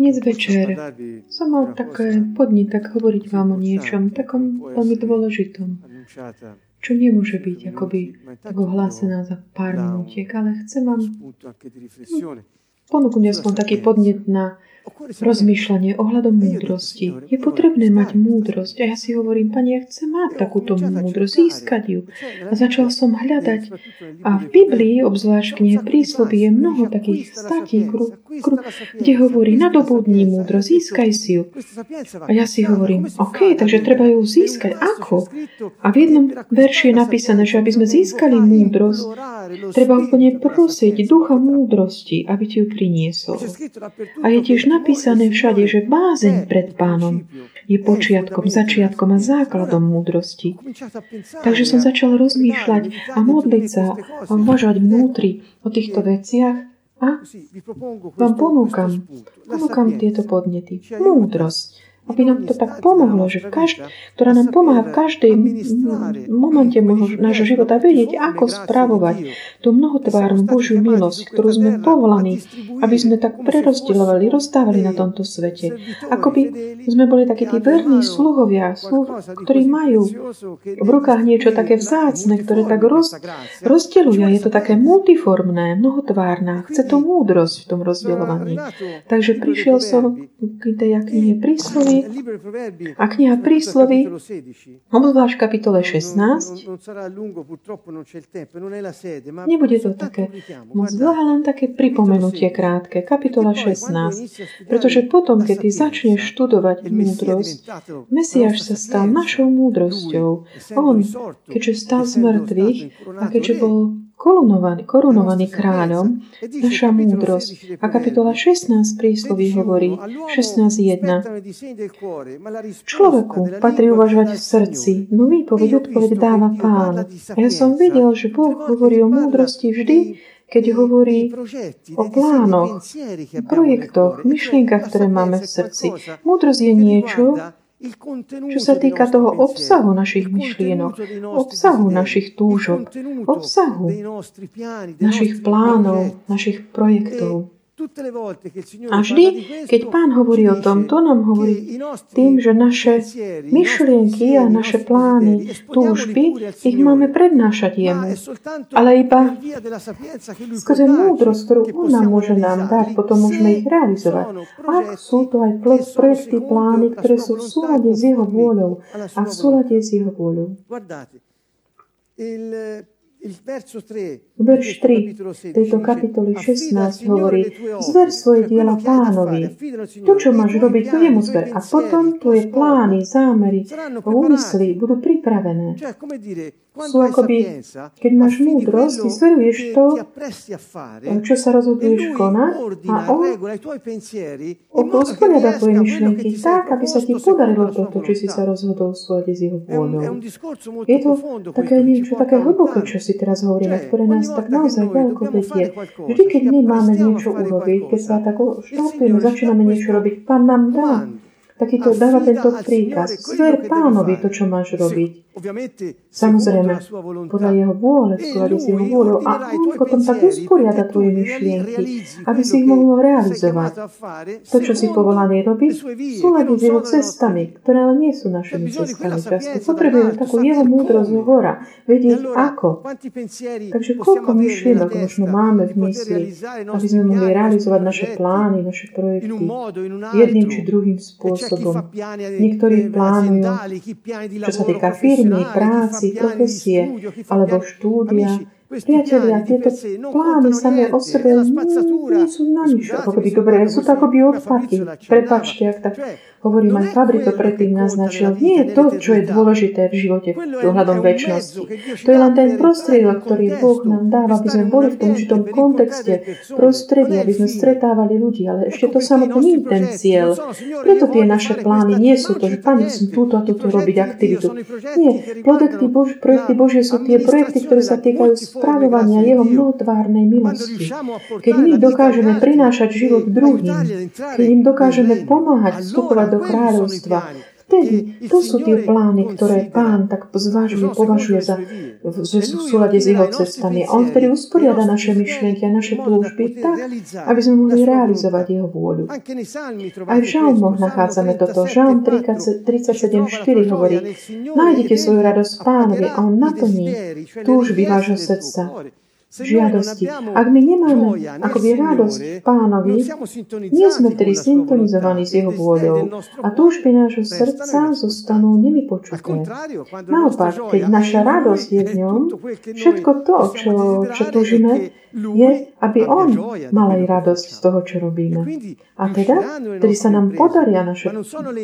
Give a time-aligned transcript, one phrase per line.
[0.00, 0.66] Dnes večer
[1.28, 5.68] som mal také podnik, tak hovoriť vám o niečom takom veľmi dôležitom,
[6.80, 8.00] čo nemôže byť akoby
[8.40, 11.00] tak ohlásená za pár minútiek, ale chcem vám
[12.88, 14.56] ponúknuť aspoň taký podnet na
[15.18, 17.26] rozmýšľanie ohľadom múdrosti.
[17.26, 18.78] Je potrebné mať múdrosť.
[18.80, 22.00] A ja si hovorím, pani, ja chcem mať takúto múdrosť, získať ju.
[22.46, 23.74] A začal som hľadať.
[24.22, 28.56] A v Biblii, obzvlášť knihe príslovy, je mnoho takých statí, kru, kru,
[28.96, 31.42] kde hovorí, nadobudni múdrosť, získaj si ju.
[32.24, 34.78] A ja si hovorím, OK, takže treba ju získať.
[34.78, 35.26] Ako?
[35.82, 39.02] A v jednom verši je napísané, že aby sme získali múdrosť,
[39.74, 43.42] treba úplne prosiť ducha múdrosti, aby ti ju priniesol.
[44.22, 47.26] A je tiež napísané všade, že bázeň pred pánom
[47.66, 50.54] je počiatkom, začiatkom a základom múdrosti.
[51.42, 57.08] Takže som začal rozmýšľať a modliť sa a uvažovať vnútri o týchto veciach a
[58.14, 59.08] vám ponúkam,
[59.48, 60.84] ponúkam tieto podnety.
[61.00, 65.32] Múdrosť aby nám to tak pomohlo, že v každ- ktorá nám pomáha v každej
[66.32, 66.80] momente
[67.20, 69.16] nášho života vedieť, ako spravovať
[69.60, 72.42] tú mnohotvárnu Božiu milosť, ktorú sme povolaní,
[72.80, 75.76] aby sme tak prerozdielovali, rozdávali na tomto svete.
[76.10, 76.42] Ako by
[76.88, 80.08] sme boli takí tí verní sluhovia, sluh, ktorí majú
[80.64, 83.14] v rukách niečo také vzácne, ktoré tak roz,
[83.62, 84.24] rozdeľujú.
[84.30, 86.66] Je to také multiformné, mnohotvárne.
[86.66, 88.58] Chce to múdrosť v tom rozdeľovaní.
[89.06, 91.34] Takže prišiel som k tej knihe
[91.90, 94.00] prísloví a kniha prísloví,
[94.90, 96.68] obzvlášť kapitole 16,
[99.46, 100.24] nebude to také
[100.70, 107.58] moc dlhé, len také pripomenutie krátke, kapitola 16, pretože potom, keď ty začneš študovať múdrosť,
[108.10, 110.30] Mesiáš sa stal našou múdrosťou.
[110.76, 110.96] On,
[111.48, 112.78] keďže stal z mŕtvych
[113.18, 117.80] a keďže bol korunovaný, korunovaný kráľom, naša múdrosť.
[117.80, 121.08] A kapitola 16 prísloví hovorí 16.1.
[122.84, 127.08] Človeku patrí uvažovať v srdci, no výpoveď odpoveď dáva pán.
[127.08, 129.98] A ja som videl, že Boh hovorí o múdrosti vždy,
[130.50, 131.30] keď hovorí
[131.94, 132.82] o plánoch,
[133.46, 135.86] projektoch, myšlienkach, ktoré máme v srdci.
[136.26, 137.38] Múdrosť je niečo,
[137.80, 142.92] čo sa týka toho obsahu našich myšlienok, obsahu našich túžob,
[143.24, 143.88] obsahu
[145.00, 147.48] našich plánov, našich projektov.
[148.90, 149.24] A vždy,
[149.64, 151.80] keď Pán hovorí o tom, to nám hovorí
[152.12, 153.00] tým, že naše
[153.48, 158.12] myšlienky a naše plány, túžby, ich máme prednášať jemu.
[158.76, 159.32] Ale iba
[160.60, 164.44] skrze múdrosť, ktorú On nám môže nám dať, potom môžeme ich realizovať.
[164.60, 165.52] Ak sú to aj
[165.96, 170.58] projekty, plány, ktoré sú v súlade s Jeho vôľou a v súlade s Jeho vôľou.
[174.40, 177.52] Verš 3 tejto kapitoly 16 hovorí
[177.84, 179.52] Zver svoje diela pánovi.
[180.08, 181.52] To, čo máš robiť, to jemu zver.
[181.52, 183.68] A potom tvoje plány, zámery,
[184.08, 185.76] úmysly budú pripravené
[186.70, 187.60] sú akoby,
[187.98, 189.84] keď máš múdrosť, ty zveruješ to,
[191.26, 192.52] čo sa rozhoduješ konať
[192.86, 193.10] a
[194.70, 198.98] on usporiada tvoje myšlienky tak, aby sa ti podarilo toto, čo si sa rozhodol v
[199.02, 200.22] súlade s jeho vôľou.
[200.86, 201.10] Je to
[201.50, 205.72] také niečo také hlboké, čo si teraz hovoríme, ktoré nás tak naozaj veľko vedie.
[205.96, 210.62] Vždy, keď my máme niečo urobiť, keď sa tak štartujeme, začíname niečo robiť, Pán nám
[210.74, 210.92] dá
[211.60, 213.20] takýto dáva tento príkaz.
[213.20, 215.29] Zver pánovi to, čo máš robiť.
[216.10, 216.74] Samozrejme,
[217.30, 221.82] podľa jeho vôle, v súlade s jeho vôľou a on potom tak usporiada tvoje myšlienky,
[222.26, 223.72] aby si ich mohol realizovať.
[224.50, 225.72] To, čo si povolaný robiť,
[226.18, 229.56] súlade s jeho cestami, ktoré ale nie sú našimi cestami často.
[229.70, 231.52] Potrebujeme takú jeho múdrosť z hora,
[231.86, 232.68] vedieť ako.
[233.70, 236.22] Takže koľko myšlienok možno máme v mysli,
[236.66, 239.30] aby sme mohli realizovať naše plány, naše projekty
[240.14, 241.94] jedným či druhým spôsobom.
[242.18, 243.46] Niektorí plánujú,
[244.42, 246.80] čo sa týka firmy, firmy, práci, profesie
[247.30, 248.30] alebo štúdia.
[248.70, 249.66] Priatelia, tieto
[250.14, 252.86] plány samé o sebe nie sú na nič.
[252.94, 254.86] Ako by dobre, sú to akoby odpadky.
[255.10, 255.94] Prepačte, ak tak
[256.40, 258.32] Hovorím, aj Fabri to predtým naznačil.
[258.40, 260.30] Nie je to, čo je dôležité v živote
[260.64, 261.60] ohľadom väčšnosti.
[262.00, 265.40] To je len ten prostriedok, ktorý Boh nám dáva, aby sme boli v tom určitom
[265.52, 268.48] kontexte, prostredí, aby sme stretávali ľudí.
[268.48, 270.28] Ale ešte to samotné nie je ten cieľ.
[270.80, 274.48] Preto tie naše plány nie sú to, že Pane, som túto a túto robiť aktivitu.
[274.96, 280.88] Nie, projekty, Bož, projekty Božie sú tie projekty, ktoré sa týkajú správovania Jeho mnohotvárnej milosti.
[281.44, 287.18] Keď my dokážeme prinášať život druhým, keď im dokážeme pomáhať vstupovať do kráľovstva.
[287.70, 291.54] vtedy to sú tie plány, ktoré Pán tak zvažuje, považuje za,
[292.26, 293.86] že sú v súlade s jeho cestami.
[293.86, 296.90] On vtedy usporiada naše myšlienky a naše túžby tak,
[297.30, 299.06] aby sme mohli realizovať jeho vôľu.
[300.10, 301.70] Aj v žalmoch nachádzame toto.
[301.70, 304.18] Žalm 37.4 hovorí,
[304.50, 306.86] nájdete svoju radosť pánovi a on naplní
[307.46, 308.90] túžby vášho srdca
[309.30, 310.10] žiadosti.
[310.10, 311.06] Ak my nemáme
[311.38, 312.96] akoby radosť v pánovi,
[313.70, 316.10] nie sme tedy syntonizovaní s jeho vôľou
[316.42, 319.46] a túžby nášho srdca zostanú nevypočuté.
[320.10, 322.20] Naopak, keď naša radosť je v ňom,
[322.74, 323.72] všetko to, čo,
[324.10, 325.50] čo túžime, je,
[325.82, 326.28] aby on
[326.70, 328.46] mal aj radosť z toho, čo robíme.
[328.94, 331.10] A teda, tedy sa nám podaria naše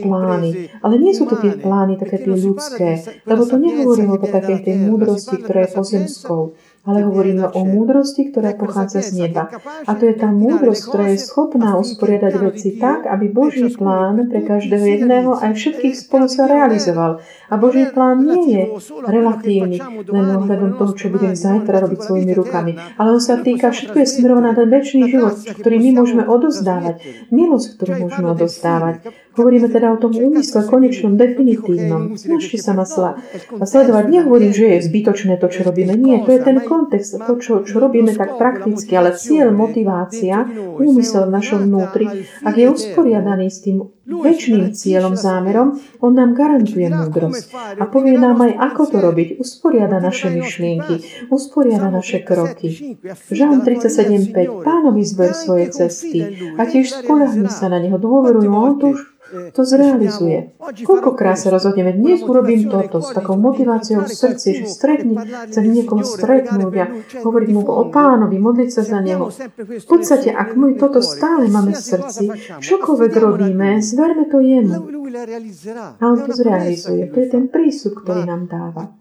[0.03, 0.71] plány.
[0.83, 2.89] Ale nie sú to tie plány také tie ľudské,
[3.23, 6.41] lebo to nehovorilo o takej tej múdrosti, ktorá je pozemskou
[6.87, 9.51] ale hovoríme o múdrosti, ktorá pochádza z neba.
[9.85, 14.47] A to je tá múdrosť, ktorá je schopná usporiadať veci tak, aby Boží plán pre
[14.47, 17.19] každého jedného aj všetkých spolu sa realizoval.
[17.51, 18.63] A Boží plán nie je
[19.05, 24.01] relatívny len ohľadom toho, čo budem zajtra robiť svojimi rukami, ale on sa týka všetko
[24.01, 27.03] je smerovaná na ten väčší život, ktorý my môžeme odozdávať,
[27.35, 29.11] milosť, ktorú môžeme odozdávať.
[29.37, 32.17] Hovoríme teda o tom úmysle, konečnom, definitívnom.
[32.17, 34.05] Snažte sa ma sledovať.
[34.09, 35.93] Nehovorím, že je zbytočné to, čo robíme.
[35.93, 40.49] Nie, to je ten kontext, to, čo, čo robíme tak prakticky, ale cieľ, motivácia,
[40.81, 46.87] úmysel v našom vnútri, ak je usporiadaný s tým väčšným cieľom, zámerom, on nám garantuje
[46.87, 47.51] múdrosť.
[47.77, 49.29] A povie nám aj, ako to robiť.
[49.43, 52.99] Usporiada naše myšlienky, usporiada naše kroky.
[53.31, 54.63] Žalm 37.5.
[54.63, 56.23] Pánovi zber svoje cesty.
[56.55, 60.55] a tiež spolahni sa na neho, dôverujú, on to už to zrealizuje.
[60.87, 65.19] Koľkokrát sa rozhodneme, dnes urobím toto s takou motiváciou v srdci, že stretni,
[65.51, 66.87] chcem niekoho stretnúť a
[67.27, 69.35] hovoriť mu o pánovi, modliť sa za neho.
[69.59, 72.25] V podstate, ak my toto stále máme v srdci,
[72.63, 74.77] čokoľvek robíme, zverme to jemu.
[75.97, 77.09] A on to zrealizuje.
[77.09, 78.93] To je ten prísud, ktorý nám dáva.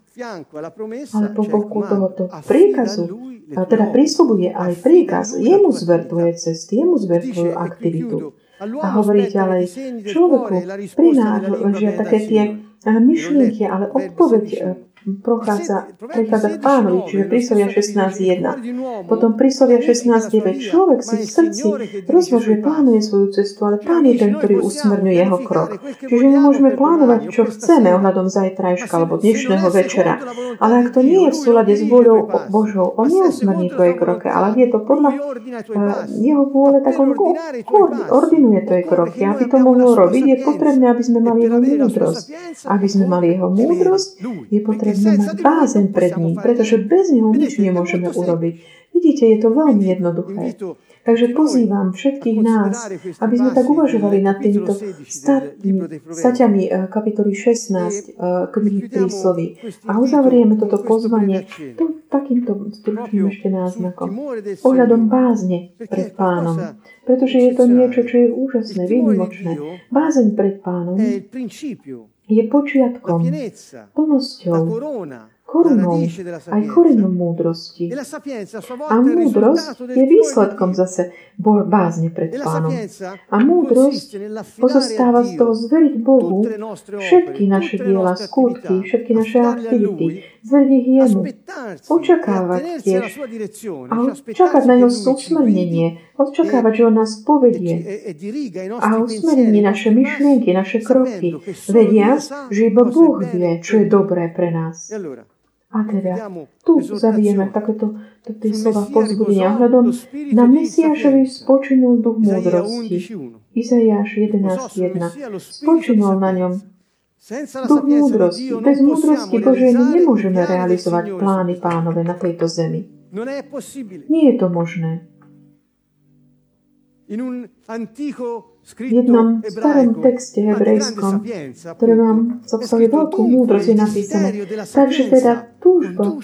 [1.12, 3.04] Ale po boku tohoto príkazu,
[3.52, 8.16] a teda prísľubuje aj príkaz, jemu zver tvoje cesty, jemu zver tvoju aktivitu.
[8.56, 9.68] A hovorí ďalej,
[10.08, 10.64] človeku
[10.96, 12.42] prináležia také tie
[12.88, 14.74] myšlienky, ale odpoveď eh,
[15.06, 19.06] prochádza, prechádza k pánovi, čiže príslovia 16.1.
[19.06, 20.66] Potom príslovia 16.9.
[20.66, 21.66] Človek si v srdci
[22.10, 25.78] rozvažuje, plánuje svoju cestu, ale pán je ten, ktorý usmerňuje jeho krok.
[26.02, 30.18] Čiže my môžeme plánovať, čo chceme ohľadom zajtrajška alebo dnešného večera.
[30.58, 34.50] Ale ak to nie je v súlade s voľou Božou, on neusmerní tvoje kroky, ale
[34.50, 37.14] ak je to podľa uh, jeho vôle, tak on
[38.10, 39.22] ordinuje tvoje kroky.
[39.22, 42.24] Aby to mohol robiť, je potrebné, aby sme mali jeho múdrosť.
[42.66, 44.08] Aby sme mali jeho múdrosť,
[44.50, 48.54] je potrebné mať bázeň pred ním, pretože bez neho nič nemôžeme urobiť.
[48.96, 50.56] Vidíte, je to veľmi jednoduché.
[51.06, 52.90] Takže pozývam všetkých nás,
[53.22, 54.74] aby sme tak uvažovali nad týmto
[56.10, 57.94] staťami eh, kapitoly 16 eh,
[58.50, 59.62] knihy prísloví.
[59.86, 61.46] A uzavrieme toto pozvanie
[61.78, 64.18] to, takýmto stručným ešte náznakom.
[64.66, 66.74] Ohľadom bázne pred pánom.
[67.06, 69.62] Pretože je to niečo, čo je úžasné, výnimočné.
[69.94, 70.98] Bázeň pred pánom
[72.26, 73.22] je počiatkom,
[73.94, 74.62] plnosťou,
[75.46, 76.02] korunou,
[76.50, 77.86] aj koreňom múdrosti.
[78.90, 81.14] A múdrosť je výsledkom zase
[81.70, 82.74] bázne pred pánom.
[83.30, 84.18] A múdrosť
[84.58, 86.42] pozostáva z toho zveriť Bohu
[86.82, 91.20] všetky naše diela, skutky, všetky naše aktivity, zveriť ich jemu,
[91.86, 93.06] očakávať tiež.
[93.86, 97.74] a čakať na jeho usmernenie, očakávať, že on nás povedie
[98.80, 101.36] a usmernenie naše myšlienky, naše kroky,
[101.68, 102.16] vedia,
[102.48, 104.88] že iba Boh vie, čo je dobré pre nás.
[105.76, 106.32] A teda
[106.64, 109.92] tu zavieme takéto tie slova pozbudenia ohľadom
[110.32, 112.96] na Mesiášovi spočinul duch múdrosti.
[113.52, 114.96] Izaiáš 11.1.
[115.36, 116.52] Spočinul na ňom
[117.66, 118.56] duch múdrosti.
[118.56, 122.88] Bez múdrosti Božej my nemôžeme realizovať plány pánové na tejto zemi.
[124.08, 125.04] Nie je to možné.
[127.06, 131.22] V jednom starom texte hebrejskom,
[131.78, 134.28] ktoré mám obsahuje veľkú múdrosť, je napísané,
[134.66, 136.18] takže teda túžba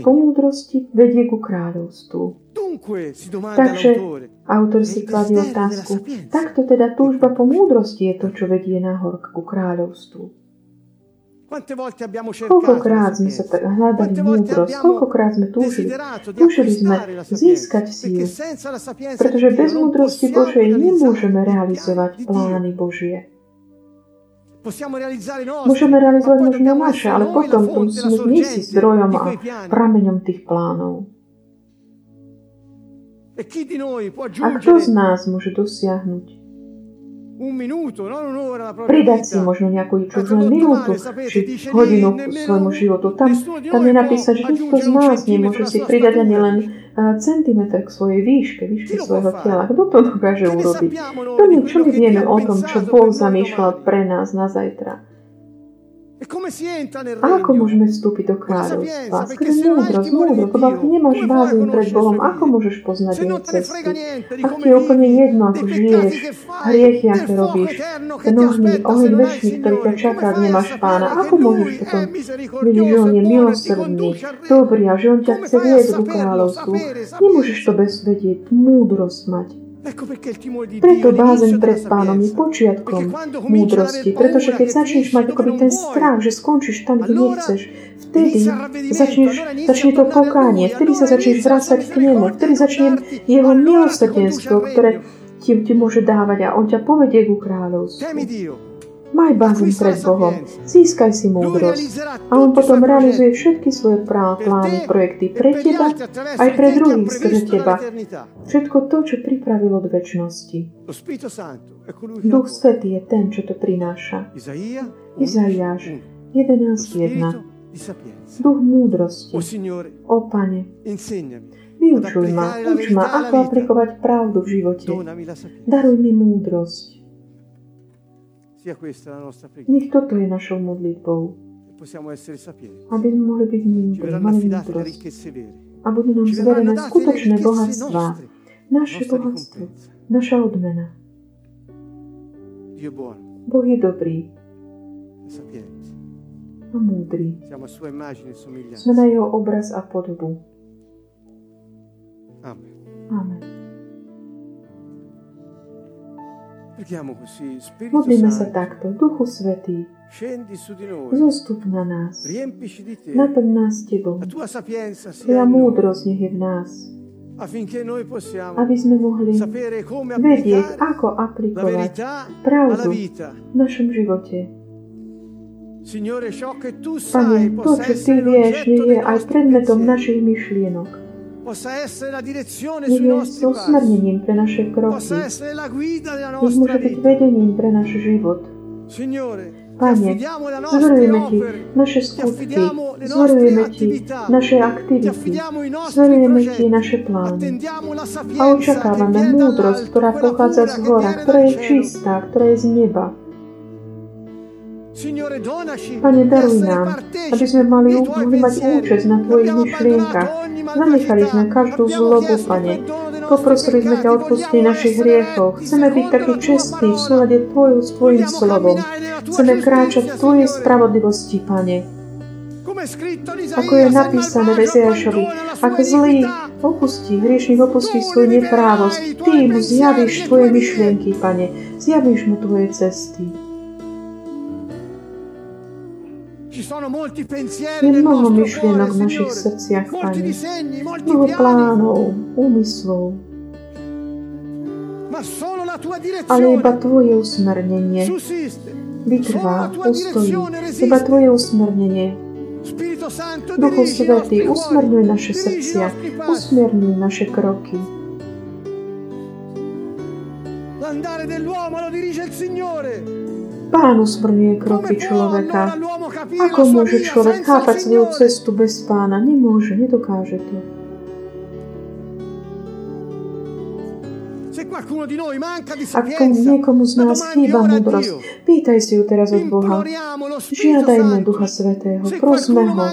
[0.00, 2.56] po múdrosti vedie ku kráľovstvu.
[3.60, 3.90] Takže
[4.48, 6.00] autor si kladie otázku,
[6.32, 10.39] takto teda túžba po múdrosti je to, čo vedie nahor ku kráľovstvu.
[11.50, 15.90] Koľkokrát sme sa hľadali múdrosť, koľkokrát sme túžili,
[16.30, 16.94] túžili sme
[17.26, 18.22] získať sílu,
[19.18, 23.34] pretože bez múdrosti Božej nemôžeme realizovať plány Božie.
[24.62, 29.22] Môžeme realizovať možno naše, ale potom to musíme my si zdrojom a
[29.66, 31.10] prameňom tých plánov.
[34.38, 36.39] A kto z nás môže dosiahnuť
[38.84, 40.92] pridať si možno nejakú len minútu,
[41.32, 43.16] či hodinu svojmu životu.
[43.16, 43.32] Tam,
[43.64, 46.56] tam je napísané, že nikto z nás nemôže si pridať ani len
[47.16, 49.64] centimetr k svojej výške, výške svojho tela.
[49.72, 50.90] Kto to dokáže urobiť?
[51.16, 55.09] To my, čo my vieme o tom, čo Boh zamýšľal pre nás na zajtra?
[56.20, 59.24] A ako môžeme vstúpiť do kráľovstva?
[59.24, 63.80] Skrze múdrosť, múdrosť, lebo ak nemáš bázeň pred Bohom, ako môžeš poznať jeho cesty?
[64.44, 66.12] Ak ti je úplne jedno, ako žiješ,
[66.68, 67.72] hriechy, aké robíš,
[68.20, 72.02] ten ohný, oheň väčší, ktorý ťa čaká, ak nemáš pána, ako môžeš potom
[72.68, 74.08] vidieť, že on je milosrdný,
[74.44, 76.72] dobrý a že on ťa chce viesť ku kráľovstvu?
[77.16, 79.69] Nemôžeš to bez vedieť, múdrosť mať.
[79.80, 83.16] Preto bázeň pred pánom je počiatkom
[83.48, 87.60] múdrosti, pretože keď začneš mať akoby ten strach, že skončíš tam, kde nechceš,
[88.08, 88.30] vtedy
[88.92, 89.34] začneš,
[89.64, 92.88] začne to pokánie, vtedy sa začneš vrácať k nemu, vtedy začne
[93.24, 95.00] jeho milosrdenstvo, ktoré
[95.40, 98.69] ti, ti môže dávať a on ťa povedie ku kráľovstvu.
[99.10, 101.98] Maj bázeň pred Bohom, získaj si múdrosť
[102.30, 105.90] a On potom realizuje všetky svoje plány, projekty pre teba,
[106.38, 107.82] aj pre druhých skrze teba.
[108.46, 110.58] Všetko to, čo pripravilo od väčšnosti.
[112.22, 114.30] Duch Svetý je ten, čo to prináša.
[115.18, 115.82] Izaiáš
[116.30, 117.50] 11.1
[118.40, 119.34] Duch múdrosti.
[120.06, 120.60] O Pane,
[121.80, 124.86] vyučuj ma, uč ma, ako aplikovať pravdu v živote.
[125.66, 126.99] Daruj mi múdrosť.
[129.68, 131.20] Nech toto je našou modlitbou.
[132.92, 135.00] Aby sme mohli byť múdri, mali múdrosť.
[135.80, 138.02] A budú nám zverené skutočné bohatstva.
[138.68, 139.64] Naše bohatstvo.
[140.12, 140.92] Naša odmena.
[143.48, 144.28] Boh je dobrý
[146.70, 147.34] a múdry.
[148.74, 150.38] Sme na jeho obraz a podobu.
[152.42, 152.74] Amen.
[153.10, 153.59] Amen.
[157.92, 158.96] Modlíme sa takto.
[158.96, 159.84] Duchu Svetý,
[161.12, 162.24] zostup na nás.
[163.14, 164.16] Naplň nás Tebou.
[164.24, 166.70] Tvoja múdrosť nech je v nás.
[168.56, 169.32] Aby sme mohli
[170.20, 171.96] vedieť, ako aplikovať
[172.44, 172.88] pravdu
[173.24, 174.38] v našom živote.
[175.80, 181.09] Pane, to, čo Ty vieš, je aj predmetom našich myšlienok
[182.86, 185.00] je usmernením pre naše kroky.
[185.00, 188.44] Nech môže byť vedením pre náš život.
[189.80, 190.12] Pane,
[190.68, 191.38] zverujeme Ti
[191.72, 192.52] naše skutky,
[193.00, 193.86] zverujeme Ti
[194.28, 195.32] naše aktivity,
[195.88, 197.56] zverujeme Ti naše plány.
[198.36, 203.16] A očakávame múdrosť, ktorá pochádza z hora, ktorá je čistá, ktorá je z neba.
[206.00, 207.00] Pane, daruj nám,
[207.32, 208.04] aby sme mali,
[208.36, 210.28] mať účasť na Tvojich myšlienkach.
[210.76, 212.84] Zanechali sme každú zlobu, Pane.
[213.24, 215.64] Poprosili sme ťa odpustiť našich hriechov.
[215.64, 218.76] Chceme byť takí čestní v súlade Tvojho s Tvojim slovom.
[219.24, 221.76] Chceme kráčať v Tvojej spravodlivosti, Pane.
[223.56, 225.24] Ako je napísané v Ezeášovi,
[225.60, 226.24] ak zlý
[226.64, 231.76] opustí, hriešnik opustí svoju neprávosť, Ty mu zjavíš Tvoje myšlienky, Pane.
[231.80, 233.49] Zjavíš mu Tvoje cesty.
[237.82, 240.22] Je mnoho myšlienok v našich srdciach, Pane.
[241.02, 241.98] Mnoho plánov,
[242.38, 243.18] úmyslov.
[246.30, 248.06] Ale iba Tvoje usmernenie
[249.02, 250.30] vytrvá, ustojí.
[250.80, 252.14] Iba Tvoje usmernenie
[253.56, 255.90] Duchu Svetý, usmerňuj naše srdcia,
[256.28, 257.80] usmerňuj naše kroky.
[263.70, 265.60] Pán usmrňuje kroky človeka.
[266.20, 269.16] Ako môže človek chápať svoju cestu bez pána?
[269.16, 270.56] Nemôže, nedokáže to.
[275.96, 278.12] Ak niekomu z nás chýba múdrosť,
[278.44, 279.80] pýtaj si ju teraz od Boha.
[280.50, 282.84] Žiadajme Ducha Svetého, prosme ho.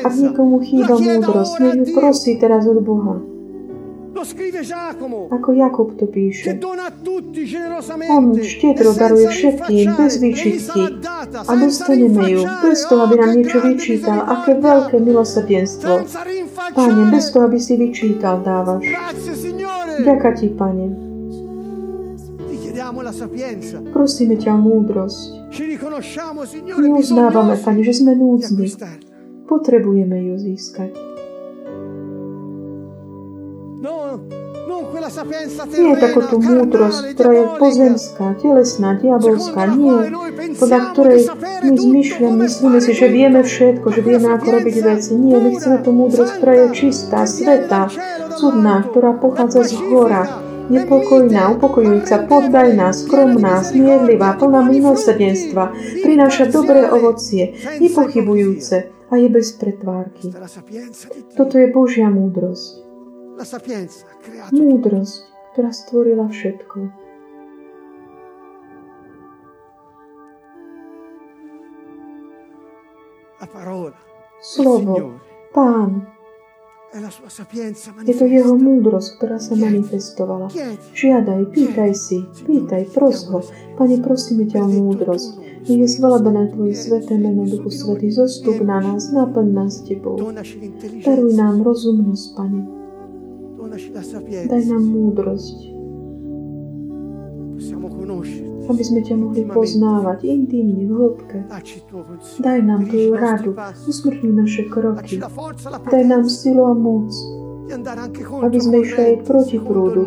[0.00, 3.33] Ak niekomu chýba múdrosť, nech ju prosí teraz od Boha.
[5.30, 6.56] Ako Jakub to píše.
[8.10, 10.80] On štedro daruje všetkým, bez výčitky.
[11.34, 14.24] A dostaneme ju, bez toho, aby nám niečo vyčítal.
[14.24, 16.08] Aké veľké milosrdenstvo.
[16.74, 18.88] Pane, bez toho, aby si vyčítal, dávaš.
[20.00, 20.86] Ďaká ti, Pane.
[23.94, 25.20] Prosíme ťa o múdrosť.
[26.80, 28.72] My uznávame, Pane, že sme núdzni.
[29.44, 31.13] Potrebujeme ju získať.
[35.74, 40.10] Nie takú tú múdrosť, ktorá je pozemská, telesná, diabolská, nie,
[40.58, 41.20] podľa ktorej
[41.62, 45.10] my zmyšľame, myslíme si, že vieme všetko, že vieme, ako robiť veci.
[45.14, 47.86] Nie, my chceme tú múdrosť, ktorá je čistá, svetá,
[48.34, 50.24] cudná, ktorá pochádza z hora,
[50.68, 58.76] nepokojná, upokojujúca, poddajná, skromná, smierlivá, plná milosrdenstva, prináša dobré ovocie, nepochybujúce
[59.10, 60.32] a je bez pretvárky.
[61.36, 62.83] Toto je Božia múdrosť.
[64.54, 65.16] Múdrosť,
[65.52, 67.04] ktorá stvorila všetko.
[74.44, 75.18] Slovo,
[75.56, 76.04] Pán,
[78.06, 80.52] je to jeho múdrosť, ktorá sa manifestovala.
[80.94, 83.42] Žiadaj, pýtaj si, pýtaj, pros ho.
[83.74, 85.42] Pane, prosíme ťa o múdrosť.
[85.64, 90.20] Nech je zvelebené Tvoje sveté meno, Duchu Svetý, zostup na nás, naplň nás Tebou.
[91.02, 92.83] Daruj nám rozumnosť, Pane.
[94.48, 95.74] Daj nám múdrosť
[98.64, 101.38] aby sme ťa mohli poznávať intimne, v hĺbke.
[102.40, 103.50] Daj nám Tvoju radu,
[103.84, 105.20] usmrtňuj naše kroky.
[105.90, 107.12] Daj nám silu a moc,
[108.40, 110.02] aby sme išli aj proti prúdu,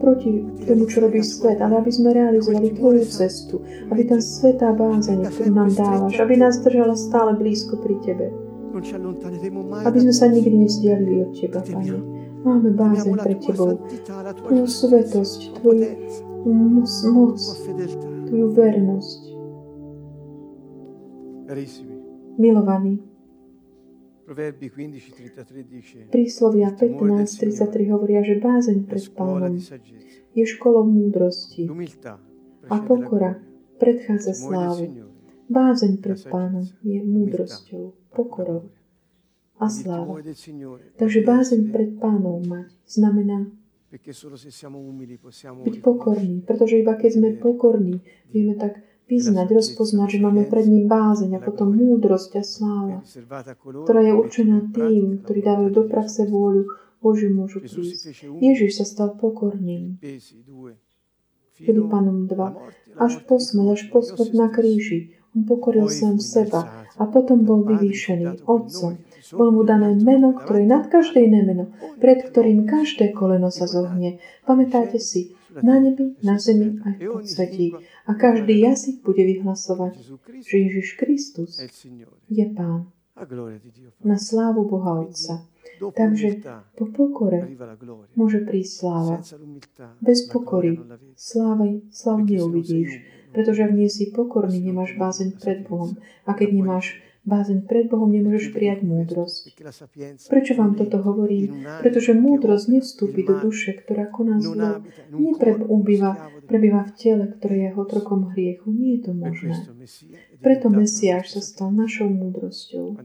[0.00, 5.24] proti tomu, čo robí svet, ale aby sme realizovali Tvoju cestu, aby tá svetá bázeň,
[5.24, 8.26] ktorú nám dávaš, aby nás držala stále blízko pri Tebe.
[9.86, 12.13] Aby sme sa nikdy nezdialili od Teba, Pane.
[12.44, 13.80] Máme bázeň pre Tebou,
[14.44, 15.88] Tvoju svetosť, Tvoju
[16.52, 17.40] moc, moc,
[18.28, 19.20] Tvoju vernosť.
[22.36, 23.00] Milovaný,
[26.12, 29.56] Príslovia 15.33 hovoria, že bázeň pred pánom
[30.32, 31.68] je školou múdrosti
[32.72, 33.40] a pokora
[33.76, 35.12] predchádza slávu.
[35.48, 38.72] Bázeň pred pánom je múdrosťou, pokorou
[39.58, 40.18] a sláva.
[40.98, 42.74] Takže bázeň pred pánom mať.
[42.86, 43.46] Znamená
[45.64, 48.02] byť pokorní, pretože iba keď sme pokorní,
[48.34, 52.98] vieme tak vyznať, rozpoznať, že máme pred ním bázeň a potom múdrosť a sláva,
[53.62, 58.26] ktorá je určená tým, ktorí dávajú do praxe vôľu Božiu môžu prísť.
[58.40, 60.00] Ježiš sa stal pokorným.
[61.54, 62.98] Filipanom 2.
[62.98, 65.14] Až po smrť, až po smrť na kríži.
[65.38, 68.98] On pokoril sám seba a potom bol vyvýšený Otcom
[69.32, 73.64] bolo mu dané meno, ktoré je nad každé iné meno, pred ktorým každé koleno sa
[73.64, 74.20] zohne.
[74.44, 77.66] Pamätáte si, na nebi, na zemi aj v podsvetí.
[78.04, 79.96] A každý jazyk bude vyhlasovať,
[80.42, 81.56] že Ježiš Kristus
[82.26, 82.90] je Pán.
[84.02, 85.46] Na slávu Boha Otca.
[85.80, 86.42] Takže
[86.78, 87.50] po pokore
[88.14, 89.16] môže prísť sláva.
[89.98, 90.78] Bez pokory
[91.18, 93.02] slávy, slávu neuvidíš,
[93.34, 95.98] pretože ak nie si pokorný, nemáš bázeň pred Bohom.
[96.26, 99.56] A keď nemáš bázeň pred Bohom nemôžeš prijať múdrosť.
[100.28, 101.64] Prečo vám toto hovorím?
[101.80, 104.84] Pretože múdrosť nevstúpi do duše, ktorá koná zlo.
[105.12, 108.68] Neprebýva prebýva v tele, ktoré je otrokom hriechu.
[108.70, 109.56] Nie je to možné.
[110.44, 113.00] Preto Mesiáš sa stal našou múdrosťou.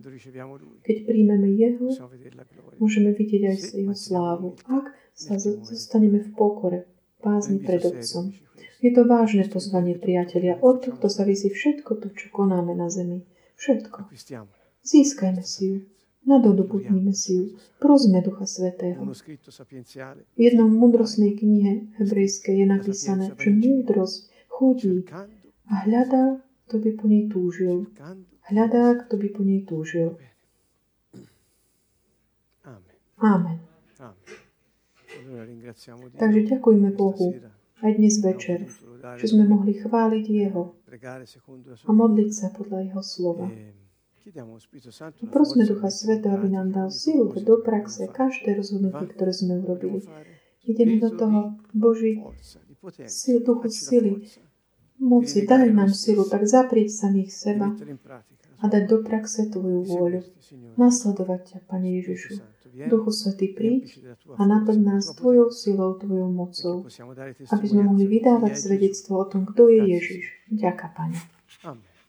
[0.83, 1.87] Keď príjmeme Jeho,
[2.77, 4.59] môžeme vidieť aj jeho slávu.
[4.67, 6.79] Ak sa zostaneme v pokore,
[7.23, 8.35] pázni pred Otcom.
[8.79, 10.55] Je to vážne pozvanie, priatelia.
[10.59, 13.27] Od tohto sa vysí všetko to, čo konáme na zemi.
[13.59, 14.07] Všetko.
[14.83, 15.77] Získajme si ju.
[16.23, 17.43] Nadobudnime si ju.
[17.79, 19.03] Prosme Ducha Svetého.
[20.35, 25.03] V jednom múdrostnej knihe hebrejskej je napísané, že múdrosť chodí
[25.67, 27.91] a hľadá, kto by po nej túžil.
[28.47, 30.15] Hľadá, kto by po nej túžil.
[33.19, 33.59] Amen.
[36.15, 37.35] Takže ďakujme Bohu
[37.83, 38.67] aj dnes večer,
[39.17, 40.75] že sme mohli chváliť Jeho
[41.87, 43.47] a modliť sa podľa Jeho slova.
[44.99, 50.05] A prosme Ducha Sveta, aby nám dal silu do praxe každé rozhodnutie, ktoré sme urobili.
[50.67, 52.21] Ideme do toho, Boží
[53.09, 54.27] sil, duchu sily,
[54.99, 57.73] moci, daj nám silu, tak zaprieť samých seba
[58.59, 60.21] a dať do praxe Tvoju vôľu.
[60.75, 62.43] Nasledovať ťa, Pane Ježišu.
[62.69, 66.87] Duchu Svetý, príď a naplň nás Tvojou silou, Tvojou mocou,
[67.51, 70.23] aby sme mohli vydávať svedectvo o tom, kto je Ježiš.
[70.53, 71.17] Ďaká, Pane.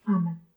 [0.07, 0.50] Amen.